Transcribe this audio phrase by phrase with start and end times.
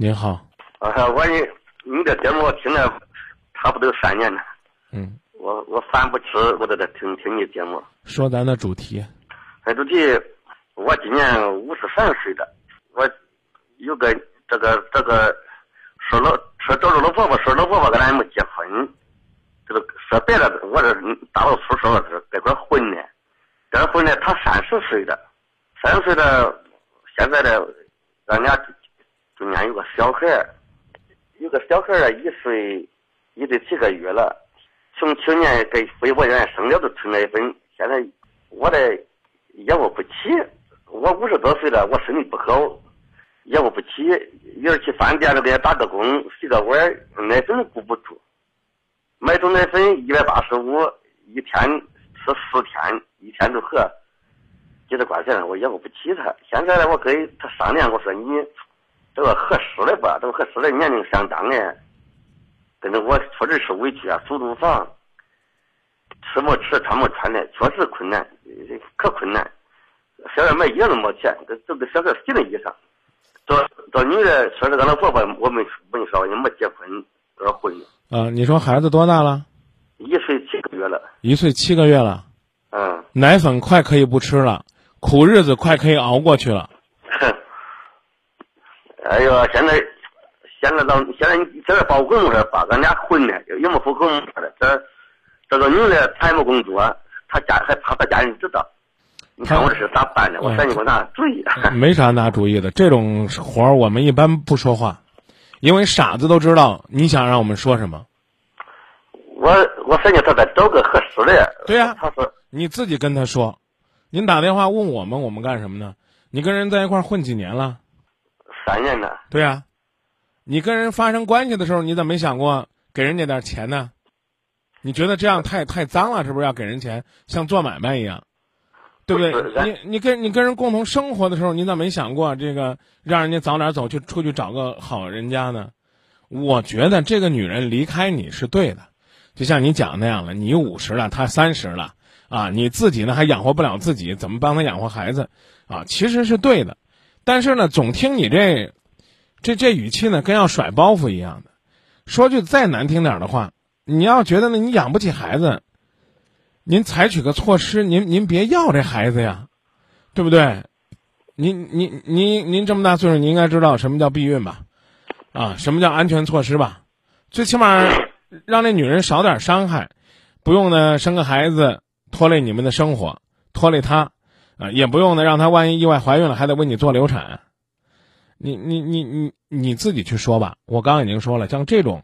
[0.00, 0.40] 您好，
[0.78, 1.40] 啊，我你
[1.82, 2.82] 你的节目我听了
[3.54, 4.40] 差不多三年了，
[4.92, 7.82] 嗯，我我饭不吃我都在听听你节目。
[8.04, 9.04] 说咱的主题，
[9.64, 9.96] 哎主题，
[10.76, 12.46] 我今年五十三岁了，
[12.92, 13.10] 我
[13.78, 14.14] 有个
[14.46, 15.36] 这个这个
[16.08, 16.30] 说老
[16.60, 18.88] 说找着老婆婆，说老婆婆跟俺没结婚，
[19.66, 20.94] 这个说白了，我这
[21.32, 22.98] 大老粗说是这块混呢，
[23.72, 25.18] 这混呢，他三十岁了，
[25.82, 26.54] 三十岁了，
[27.18, 27.60] 现在呢，
[28.26, 28.54] 俺俩
[29.38, 30.48] 中间有个小孩儿，
[31.38, 32.80] 有个小孩儿一岁
[33.34, 34.36] 一岁七个月了，
[34.98, 38.04] 从去年给飞博院生了都吃奶粉，现在
[38.50, 38.98] 我的
[39.66, 40.08] 养活不起，
[40.86, 42.76] 我五十多岁了，我身体不好，
[43.44, 44.08] 养活不起，
[44.56, 46.02] 有人去饭店里边打个工，
[46.40, 46.76] 洗个碗，
[47.28, 48.20] 奶粉都顾不住，
[49.20, 50.80] 买桶奶粉一百八十五，
[51.28, 51.62] 一天
[52.14, 53.88] 吃四天，一天都喝。
[54.88, 56.34] 几十块钱，我养活不起他。
[56.50, 58.24] 现在呢，我跟他商量，我说你
[59.18, 61.76] 这个合适的吧，这个合适的年龄相当的，
[62.78, 64.86] 跟着我确实是委屈啊，租住房。
[66.22, 68.24] 吃没吃，穿没穿的，确实困难，
[68.94, 69.50] 可困难。
[70.36, 72.72] 小孩买衣裳都没钱，这这个小孩洗的衣裳。
[73.44, 76.88] 这这女的说这个老婆婆，我们我跟你说，你没结婚，
[77.36, 77.74] 这婚。
[78.10, 79.46] 啊，你说孩子多大了？
[79.96, 81.02] 一岁七个月了。
[81.22, 82.24] 一岁七个月了。
[82.70, 83.04] 嗯。
[83.12, 84.64] 奶粉快可以不吃了，
[85.00, 86.70] 苦日子快可以熬过去了。
[89.02, 89.08] 哼。
[89.10, 89.74] 哎呦，现在
[90.60, 94.82] 现在到现在现在这报公说把咱俩混的，有没户口的这。
[95.50, 96.94] 这个女的她也没工作，
[97.26, 98.68] 她家还怕她家人知道。
[99.34, 100.42] 你看我这是咋办的？
[100.42, 101.42] 我说你给我拿主意。
[101.72, 105.00] 没啥拿主意的，这种活儿我们一般不说话，
[105.60, 108.04] 因为傻子都知道你想让我们说什么。
[109.36, 109.50] 我
[109.86, 111.54] 我说你他再找个合适的。
[111.66, 113.58] 对呀，他说你自己跟他说。
[114.10, 115.94] 您打电话问我们，我们干什么呢？
[116.30, 117.78] 你跟人在一块混几年了？
[118.68, 119.08] 三年呢。
[119.30, 119.64] 对呀，
[120.44, 123.90] 你跟人发生关系的时候，你怎么没想过给人家点钱呢？
[124.82, 128.24] 你觉得这样太太脏了，是不是要给人钱，像做买卖一样，
[129.06, 129.64] 对不对？
[129.64, 135.70] 你你跟你跟人共同生活的时候，你咋没想过这个让人家早点走，去出去找个好人家呢？
[136.28, 138.82] 我觉得这个女人离开你是对的，
[139.34, 141.94] 就像你讲那样了，你五十了，她三十了，
[142.28, 145.30] 啊，你自己呢还养活不了自己，怎么帮她养活孩子？
[145.66, 146.76] 啊，其实是对的，
[147.28, 148.72] 但是呢，总听你这
[149.42, 151.50] 这这语气呢，跟要甩包袱一样的。
[152.06, 153.52] 说句再难听点的话。
[153.84, 155.60] 你要觉得呢，你养不起孩子，
[156.64, 159.48] 您采取个措施，您您别要这孩子呀，
[160.14, 160.64] 对不对？
[161.36, 164.60] 您您您您这么大岁数，你应该知道什么叫避孕吧？
[165.32, 166.80] 啊，什么叫安全措施吧？
[167.30, 167.84] 最起码
[168.46, 169.90] 让那女人少点伤害，
[170.42, 173.20] 不用呢生个孩子拖累你们的生活，
[173.52, 174.12] 拖累她
[174.58, 177.40] 啊，也不用呢让她万一意外怀孕了还得为你做流产。
[178.36, 180.56] 你你你你你自己去说吧。
[180.66, 182.02] 我刚刚已经说了，像这种。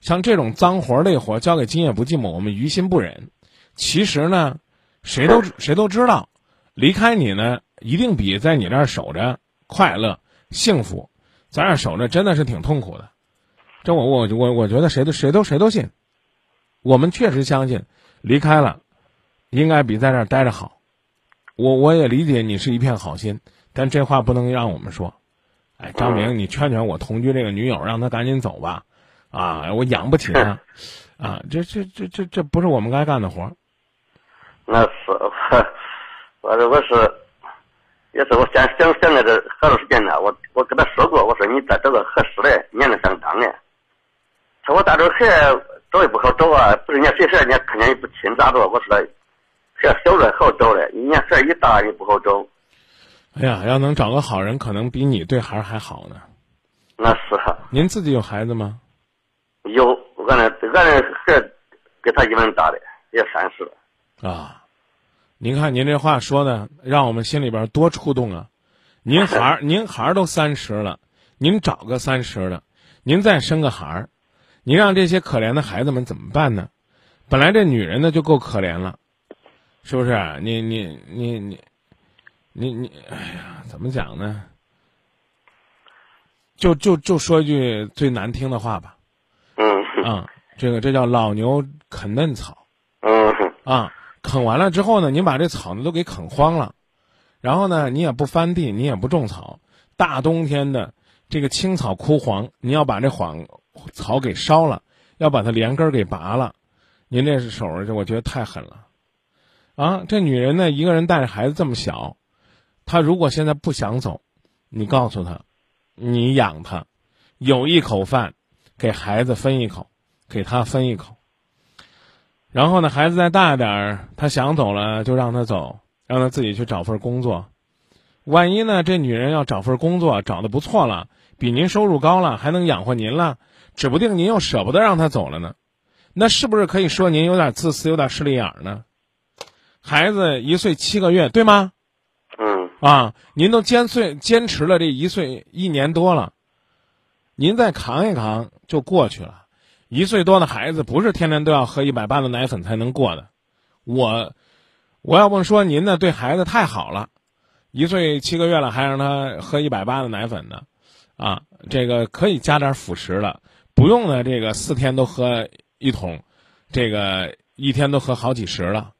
[0.00, 3.28] 像这种脏活累活交给今夜不寂寞，我们于心不忍。
[3.74, 4.56] 其实呢，
[5.02, 6.30] 谁都谁都知道，
[6.72, 11.10] 离开你呢，一定比在你这儿守着快乐幸福。
[11.50, 13.10] 咱俩守着真的是挺痛苦的。
[13.84, 15.90] 这我我我我觉得谁都谁都谁都信。
[16.80, 17.84] 我们确实相信，
[18.22, 18.80] 离开了，
[19.50, 20.79] 应该比在这儿待着好。
[21.56, 23.40] 我我也理解你是一片好心，
[23.72, 25.14] 但这话不能让我们说。
[25.78, 28.82] 哎，张明，你劝劝我同居这个女友，让她赶紧走吧。
[29.30, 30.58] 啊，我养不起她，
[31.16, 33.50] 啊，这这这这这不是我们该干的活。
[34.66, 34.90] 那是，
[36.42, 36.94] 我这我是，
[38.12, 40.20] 也是我想想想在这好长时间了。
[40.20, 43.46] 我我跟他说过，我说你再找个合适的，年龄相当的。
[44.62, 45.26] 他说我大这孩
[45.90, 48.58] 找也不好找啊，不是人家谁孩人家看见也不亲咋着？
[48.68, 48.96] 我说
[49.82, 52.46] 孩小的好找的，人家孩一大也不好找。
[53.34, 56.16] 哎呀，要能找个好人，可能比你对孩儿还好呢。
[56.96, 57.20] 那是。
[57.70, 58.80] 您自己有孩子吗？
[59.64, 59.86] 有，
[60.28, 61.50] 俺那俺那孩
[62.02, 62.78] 跟他一般大的，
[63.12, 64.28] 也三十了。
[64.28, 64.64] 啊，
[65.38, 68.46] 您看您这话说的，让我们心里边多触动啊！
[69.02, 70.98] 您孩儿， 您孩儿都三十了，
[71.38, 72.62] 您找个三十的，
[73.04, 74.08] 您再生个孩儿，
[74.64, 76.68] 您让这些可怜的孩子们怎么办呢？
[77.28, 78.98] 本来这女人呢就够可怜了，
[79.82, 80.40] 是不是？
[80.42, 81.60] 你你你你，
[82.52, 84.44] 你你，哎呀，怎么讲呢？
[86.56, 88.96] 就就就说一句最难听的话吧。
[89.56, 90.28] 嗯啊，
[90.58, 92.66] 这个这叫老牛啃嫩草，
[93.00, 93.34] 嗯，
[93.64, 93.92] 啊，
[94.22, 96.74] 啃完了之后呢，您把这草呢都给啃荒了，
[97.40, 99.58] 然后呢，你也不翻地，你也不种草，
[99.96, 100.92] 大冬天的
[101.28, 103.46] 这个青草枯黄，你要把这黄
[103.92, 104.82] 草给烧了，
[105.16, 106.54] 要把它连根给拔了，
[107.08, 108.86] 您这是手这我觉得太狠了，
[109.80, 112.18] 啊，这女人呢，一个人带着孩子这么小，
[112.84, 114.20] 她如果现在不想走，
[114.68, 115.40] 你告诉她，
[115.94, 116.84] 你养她。
[117.38, 118.34] 有一口饭，
[118.76, 119.86] 给孩子分一口，
[120.28, 121.16] 给他分一口。
[122.50, 127.46] 然后呢，孩子再大点儿，他想走了就让他走，让他自己去找份工作。
[128.24, 133.38] 万一呢，这女人要找份工作找的不错了，比您收入高了，还能养活您了，
[133.74, 135.54] 指不定您又舍不得让他走了呢。
[136.12, 138.84] 那是不是可以说您有点自私，有点势利眼呢？
[139.90, 141.72] 孩子一岁七个月，对吗？
[142.38, 146.32] 嗯啊，您都坚岁坚持了这一岁一年多了，
[147.34, 149.46] 您再扛一扛就过去了。
[149.88, 153.30] 一岁多的孩子不是天天都要喝一百八的奶粉才能过的。
[153.82, 154.32] 我，
[155.02, 157.08] 我要不说您呢对孩子太好了，
[157.72, 160.62] 一岁七个月了还让他喝一百八的奶粉呢，
[161.16, 163.40] 啊，这个可以加点辅食了，
[163.74, 165.48] 不用呢这个四天都喝
[165.78, 166.22] 一桶，
[166.70, 168.92] 这个一天都喝好几十了。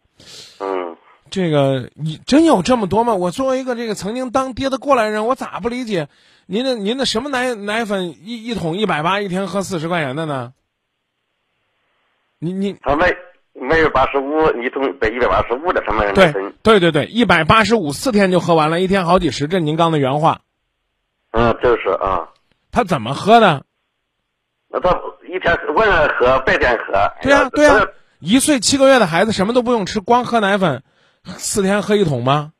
[0.58, 0.79] 嗯，
[1.30, 3.14] 这个你真有这么多吗？
[3.14, 6.08] 我作为一个这个曾经当爹的过来人，我咋不理解？
[6.46, 10.52] 您的您的什么奶奶粉一一桶一百八，一天喝四十块钱的呢？
[12.38, 13.14] 你你他每
[13.52, 16.32] 每月八十五，一桶得一百八十五的他们对
[16.62, 20.40] 对对对，一百八十五四天就喝完了，一天好几十，这您刚的原话。
[21.32, 22.28] 嗯，就是啊。
[22.72, 23.64] 他怎么喝的？
[24.68, 24.90] 那他
[25.28, 27.12] 一天晚上喝，白天喝。
[27.22, 27.86] 对呀对呀，
[28.18, 30.82] 一岁七个月的孩子什么都不用吃，光喝奶粉，
[31.24, 32.52] 四天喝一桶吗？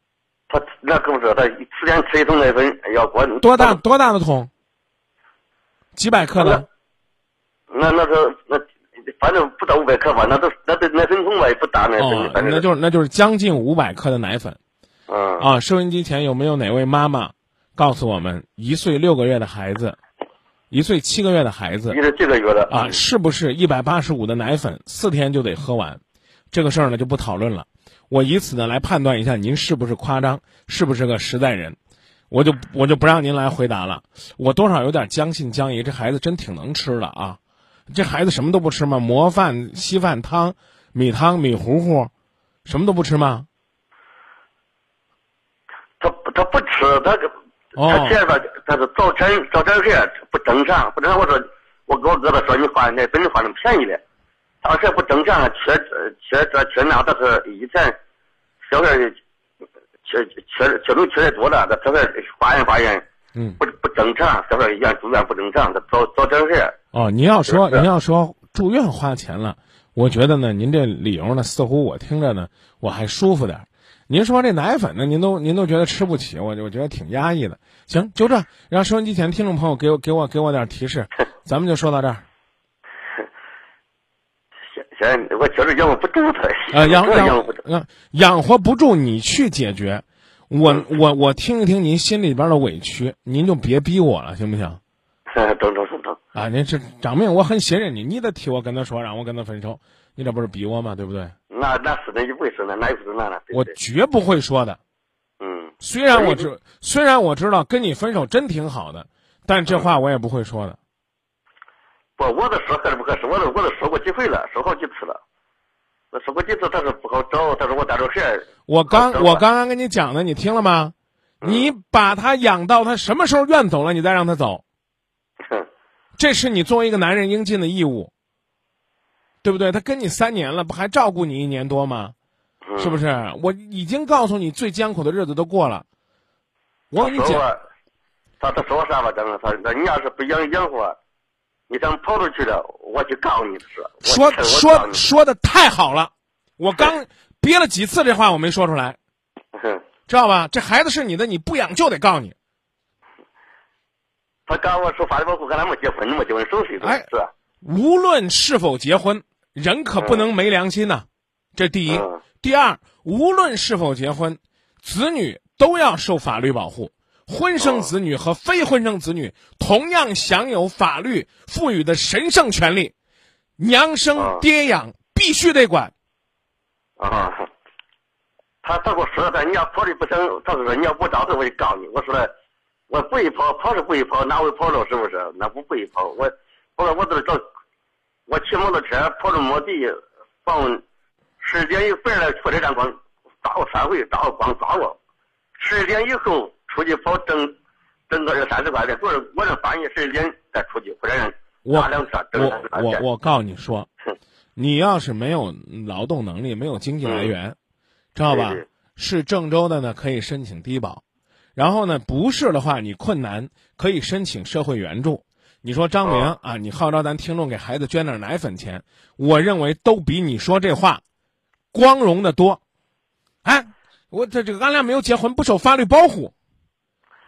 [0.49, 4.51] 他那更是他四天吃一桶奶粉，要管多大多大的桶？
[5.95, 6.69] 几百克的？
[7.73, 8.59] 那那是那。
[9.19, 12.09] 反正不到五百克吧，那都那都奶粉桶吧，也不大奶粉。
[12.09, 14.59] 哦，那就是那就是将近五百克的奶粉。
[15.07, 15.39] 嗯。
[15.39, 17.33] 啊，收音机前有没有哪位妈妈
[17.75, 19.99] 告诉我们，一岁六个月的孩子，
[20.69, 26.01] 一岁七个月的孩子，一岁七个月的啊，是不是一百八十五的奶粉四天就得喝完？
[26.51, 27.67] 这个事儿呢就不讨论了。
[28.09, 31.77] 我以此呢来判断一下您是不是夸张，是不是个实在人，
[32.29, 34.03] 我就我就不让您来回答了。
[34.37, 37.39] 我多少有点将信将疑，这孩子真挺能吃的啊。
[37.95, 39.01] 这孩子什么都不吃吗？
[39.01, 40.55] 馍饭、稀饭、汤、
[40.93, 42.09] 米汤、米糊糊，
[42.65, 43.47] 什么都不吃吗？
[45.99, 47.17] 他他不吃，他
[47.77, 51.21] 他现在他是早晨早晨时不正常，不正常。
[51.21, 51.43] 我说
[51.87, 54.01] 我跟我哥他说你花那本你花那么便宜的，
[54.63, 55.75] 当时不正常，缺
[56.21, 57.95] 缺这缺那，他是以前
[58.71, 58.89] 小孩
[60.05, 62.05] 缺缺缺都缺的多了，这这边
[62.39, 63.07] 化验化验。
[63.33, 66.75] 嗯，不不正常，小孩医院住院不正常，他早早点事。
[66.91, 69.57] 哦，您要说您要说住院花钱了，
[69.95, 72.49] 我觉得呢，您这理由呢，似乎我听着呢，
[72.81, 73.69] 我还舒服点。
[74.09, 77.59] 您说这奶粉呢，您都您都觉得吃不起，我我觉得挺压抑的。
[77.87, 81.07] 行，就这，让收音机前听众朋友给我给我给我点提示，
[81.47, 82.17] 咱们就说到这儿。
[85.39, 86.79] 我觉得养活不住他。
[86.79, 90.03] 啊，养养养养活不住你去解决。
[90.49, 94.79] 我我我听一听您心里边的委屈，您就别逼我了，行不行？
[95.35, 96.49] 等等等等啊！
[96.49, 99.79] 您这张明，我很信任你，你得替我跟他说，让我跟他分手，
[100.17, 100.97] 你这不是逼我吗？
[100.97, 101.31] 对不对？
[101.49, 103.41] 那那是那就不会说那那又不是那了。
[103.55, 104.79] 我绝不会说的。
[105.39, 105.71] 嗯。
[105.79, 109.07] 虽然我知虽然我知道跟你分手真挺好的，
[109.47, 110.77] 但这话我也不会说的。
[112.21, 115.19] 不，我都说合适不合适，我都我都说过几回了，说好几次了。
[116.11, 120.93] 我说过几次，他说不好找，他说我带着孩我刚我刚刚跟你讲的，你听了吗？
[121.41, 124.65] 你把他养到他什么时候愿走了，你再让他走。
[126.19, 128.13] 这是你作为一个男人应尽的义务，
[129.43, 129.73] 对不对？
[129.73, 132.13] 他跟你三年了，不还照顾你一年多吗？
[132.77, 133.09] 是不是？
[133.43, 135.87] 我已经告诉你，最艰苦的日子都过了。
[136.91, 137.41] 我跟你讲，
[138.39, 139.11] 他他说啥吧？
[139.13, 140.95] 张哥，他那你要是不养养活。
[141.73, 143.67] 你等跑出去了，我去告你是。
[144.01, 146.11] 说说说的太好了，
[146.57, 147.07] 我刚
[147.41, 148.97] 憋了几次这话我没说出来，
[150.09, 150.49] 知道吧？
[150.51, 152.35] 这孩子是你的，你不养就得告你。
[154.47, 157.29] 他告我说法律保护，跟他没结婚，没结婚手续哎，是。
[157.61, 159.23] 无论是否结婚，
[159.53, 161.05] 人可不能没良心呐。
[161.55, 162.01] 这第一，
[162.43, 164.39] 第二，无论是否结婚，
[164.83, 166.91] 子女都要受法律保护。
[167.31, 172.93] 婚生子女和非婚生子女同样享有法律赋予的神圣权利，
[173.55, 175.93] 娘生爹养必须得管。
[176.97, 177.33] 啊，
[178.63, 181.87] 他他给我说的，你要跑的不行，他说你要不找他，我就告你。
[181.89, 182.35] 我说的，
[182.89, 184.85] 我不会跑，跑是不会跑，哪会跑了？
[184.89, 185.33] 是不是？
[185.37, 186.09] 那不会跑。
[186.09, 186.29] 我
[186.77, 187.41] 我说我都是找，
[188.27, 189.73] 我骑摩托车跑着摸地，
[190.45, 190.83] 放
[191.39, 192.93] 十点一回来，火车站光
[193.41, 195.01] 打我三回，打我光打我，
[195.61, 196.53] 十点以后。
[196.75, 197.57] 出去跑挣
[198.09, 201.15] 挣个三十块钱，不是我这半夜十二点再出去，或者
[201.63, 203.89] 拉辆车挣我我我告诉你说，
[204.55, 205.55] 你要是没有
[205.87, 207.57] 劳动能力，没有经济来源，
[208.15, 208.55] 知道吧？
[208.97, 211.05] 是郑州的呢，可以申请低保，
[211.55, 215.25] 然后呢，不是的话，你困难可以申请社会援助。
[215.63, 218.83] 你说张明啊，你号召咱听众给孩子捐点奶粉钱，
[219.17, 221.03] 我认为都比你说这话
[221.73, 222.63] 光荣的多。
[223.43, 223.67] 哎，
[224.09, 226.35] 我这这个俺俩没有结婚，不受法律保护。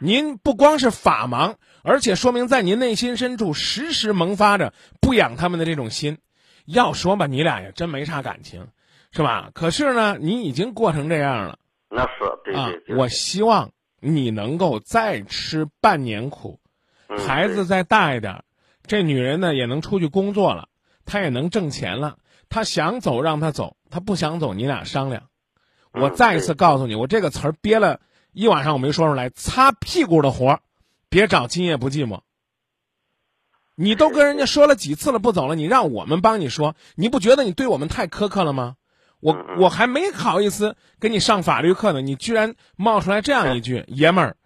[0.02, 1.54] 您不光是法盲，
[1.84, 6.18] 而且说明在您内心深处时时萌发着不养他们的这种心。
[6.64, 8.66] 要说吧，你俩也真没啥感情，
[9.12, 9.50] 是吧？
[9.54, 11.58] 可是呢，你已经过成这样了。
[11.88, 12.08] 那是
[12.44, 12.96] 对对对。
[12.96, 16.58] 我希望你能够再吃半年苦，
[17.24, 18.42] 孩子再大一点，
[18.84, 20.68] 这女人呢也能出去工作了，
[21.04, 22.16] 她也能挣钱了。
[22.48, 25.28] 她想走让她走，她不想走你俩商量。
[25.92, 28.00] 我再一次告诉你，我这个词儿憋了
[28.32, 30.60] 一晚上我没说出来，擦屁股的活儿，
[31.10, 32.20] 别找今夜不寂寞。
[33.74, 38.76] 你都跟人家说了几次了不走了，你让我们帮你说，你不觉得你对我们太苛刻了吗？
[39.20, 44.36] 我我还没好意思给你上法律课呢，你居然冒出来这样一句爷们儿，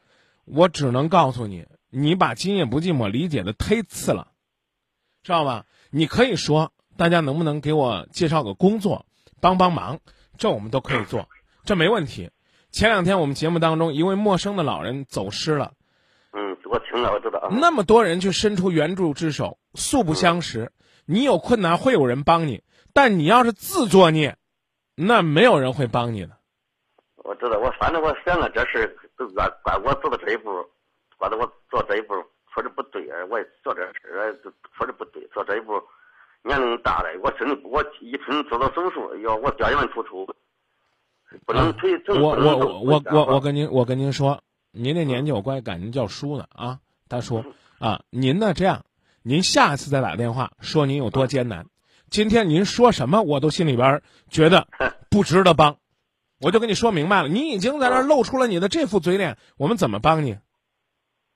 [0.45, 4.33] 我只能告诉你，你把今夜不寂寞理解的忒次了，
[5.23, 5.64] 知道吧？
[5.90, 9.07] 你可以说大家能不能给我介绍个工作，
[9.40, 10.00] 帮帮忙，
[10.37, 11.28] 这我们都可以做，
[11.64, 12.31] 这没问题。
[12.76, 15.73] 前两天我们节目当中一位陌生的老人走失了。
[16.35, 17.49] 嗯我听了，我知道啊。
[17.50, 20.71] 那么多人去伸出援助之手，素不相识。
[21.06, 24.37] 你有困难会有人帮你，但你要是自作孽，
[24.95, 26.37] 那没有人会帮你的。
[27.25, 30.50] 我知道，我反正我想了这事，都怪怪我做的这一步，
[31.16, 32.12] 怪得我做这一步
[32.52, 34.38] 说的不对啊，我也做这事
[34.76, 35.83] 说的不对，做这一步
[36.42, 40.28] 年龄大了，我真的我一听做到手术，要我掉眼突出，
[41.45, 42.21] 不能腿整。
[42.21, 44.42] 我我我我我我跟您我跟您说。
[44.78, 47.42] 您这年纪，我怪管您叫叔呢啊，大叔
[47.78, 48.85] 啊，您呢这样，
[49.23, 51.64] 您下次再打电话说您有多艰难。
[52.11, 54.68] 今天您说什么，我都心里边觉得
[55.09, 55.78] 不值得帮，
[56.42, 57.28] 我就跟你说明白了。
[57.28, 60.37] 你已经在那露出了你的这副嘴脸，我们怎么帮你？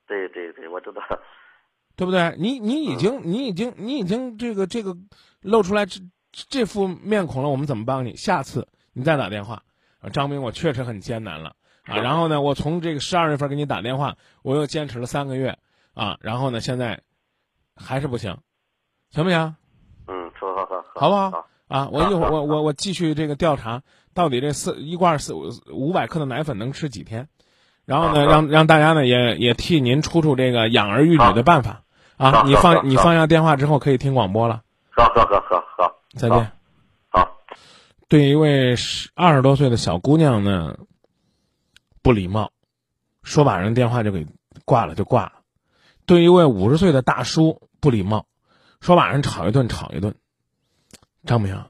[0.06, 1.00] 对对对，我知道，
[1.96, 2.36] 对不对？
[2.38, 4.94] 你你已经你已经你已经这个这个
[5.40, 6.02] 露出来这
[6.50, 8.16] 这副面孔了，我们怎么帮你？
[8.16, 9.62] 下次你再打电话，
[10.08, 11.54] 张明，我确实很艰难了。
[11.84, 15.58] 啊，然后呢，我从这个十二月份给你打电话，我又坚持了三个月，
[15.94, 17.00] 啊，然后呢，现在
[17.76, 18.38] 还是不行，
[19.10, 19.56] 行不行？
[20.06, 21.46] 嗯，好好好，好不好？
[21.68, 23.82] 啊，我一会儿我我我继续这个调查，
[24.14, 27.28] 到底这四一罐四五百克的奶粉能吃几天？
[27.86, 31.82] 然后呢，让让大家呢也也替您出出这个养儿育女的办法
[32.16, 32.42] 啊！
[32.44, 34.62] 你放你放下电话之后可以听广播了。
[34.90, 36.59] 好好好好好，再见。
[38.10, 40.76] 对一位十二十多岁的小姑娘呢。
[42.02, 42.50] 不礼貌，
[43.22, 44.26] 说把人电话就给
[44.64, 45.32] 挂了就挂了。
[46.06, 48.26] 对一位五十岁的大叔不礼貌，
[48.80, 50.14] 说把人吵一顿吵一顿。
[51.26, 51.62] 张明，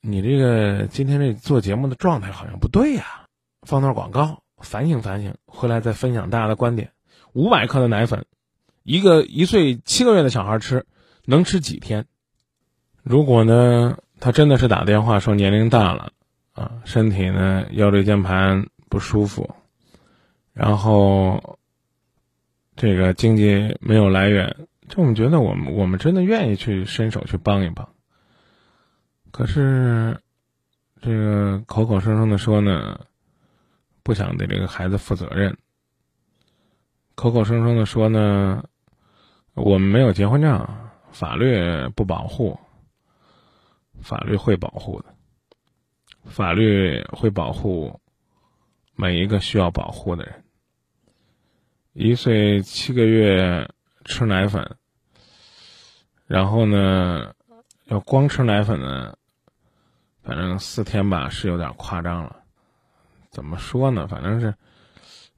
[0.00, 3.26] 你这个今天这做节目的状态好像不对呀。
[3.62, 6.92] 放段广告，反省反省，回来再分享大家的观点。
[7.32, 8.24] 五百克的奶粉，
[8.84, 10.86] 一个一岁七个月的小孩吃，
[11.24, 12.06] 能吃几天？
[13.02, 16.12] 如果呢，他真的是打电话说年龄大了。
[16.54, 19.56] 啊，身体呢腰椎间盘不舒服，
[20.52, 21.58] 然后
[22.76, 27.88] 这个经济没有来源，就我们觉得我们我们真的愿意去伸手去帮一帮。
[29.32, 30.16] 可是
[31.02, 33.00] 这个口口声声的说呢，
[34.04, 35.58] 不想对这个孩子负责任，
[37.16, 38.62] 口口声声的说呢，
[39.54, 40.64] 我们没有结婚证，
[41.10, 42.56] 法律不保护，
[44.04, 45.14] 法律会保护的。
[46.26, 48.00] 法律会保护
[48.94, 50.44] 每一个需要保护的人。
[51.92, 53.70] 一岁七个月
[54.04, 54.76] 吃奶粉，
[56.26, 57.34] 然后呢，
[57.86, 59.16] 要光吃奶粉呢，
[60.22, 62.36] 反正四天吧是有点夸张了。
[63.30, 64.06] 怎么说呢？
[64.08, 64.54] 反正是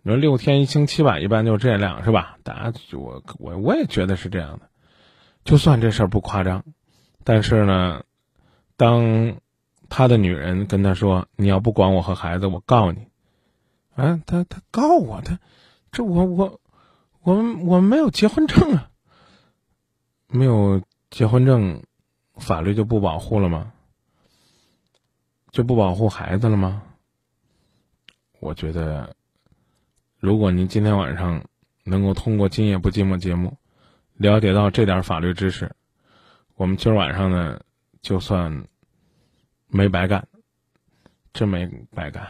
[0.03, 2.39] 你说六天一星期吧，一般就这量是吧？
[2.43, 4.69] 大家我我我也觉得是这样的。
[5.45, 6.65] 就算这事儿不夸张，
[7.25, 8.05] 但是呢，
[8.77, 9.37] 当。
[9.89, 13.07] 他的女人跟他说：“你要不管我和孩子，我告你。”
[13.95, 15.39] 啊，他他告我，他
[15.93, 16.61] 这我我
[17.23, 18.91] 我们我们没有结婚证啊，
[20.27, 21.85] 没有结婚证，
[22.35, 23.73] 法律就不保护了吗？
[25.53, 26.83] 就不保护孩子了吗？
[28.41, 29.15] 我觉得，
[30.19, 31.45] 如果您今天晚上
[31.85, 33.57] 能够通过《今夜不寂寞》节目
[34.15, 35.77] 了解到这点法律知识，
[36.57, 37.61] 我们今儿晚上呢，
[38.07, 38.65] 就算。
[39.67, 40.25] 没白干，
[41.33, 42.25] 真没白干。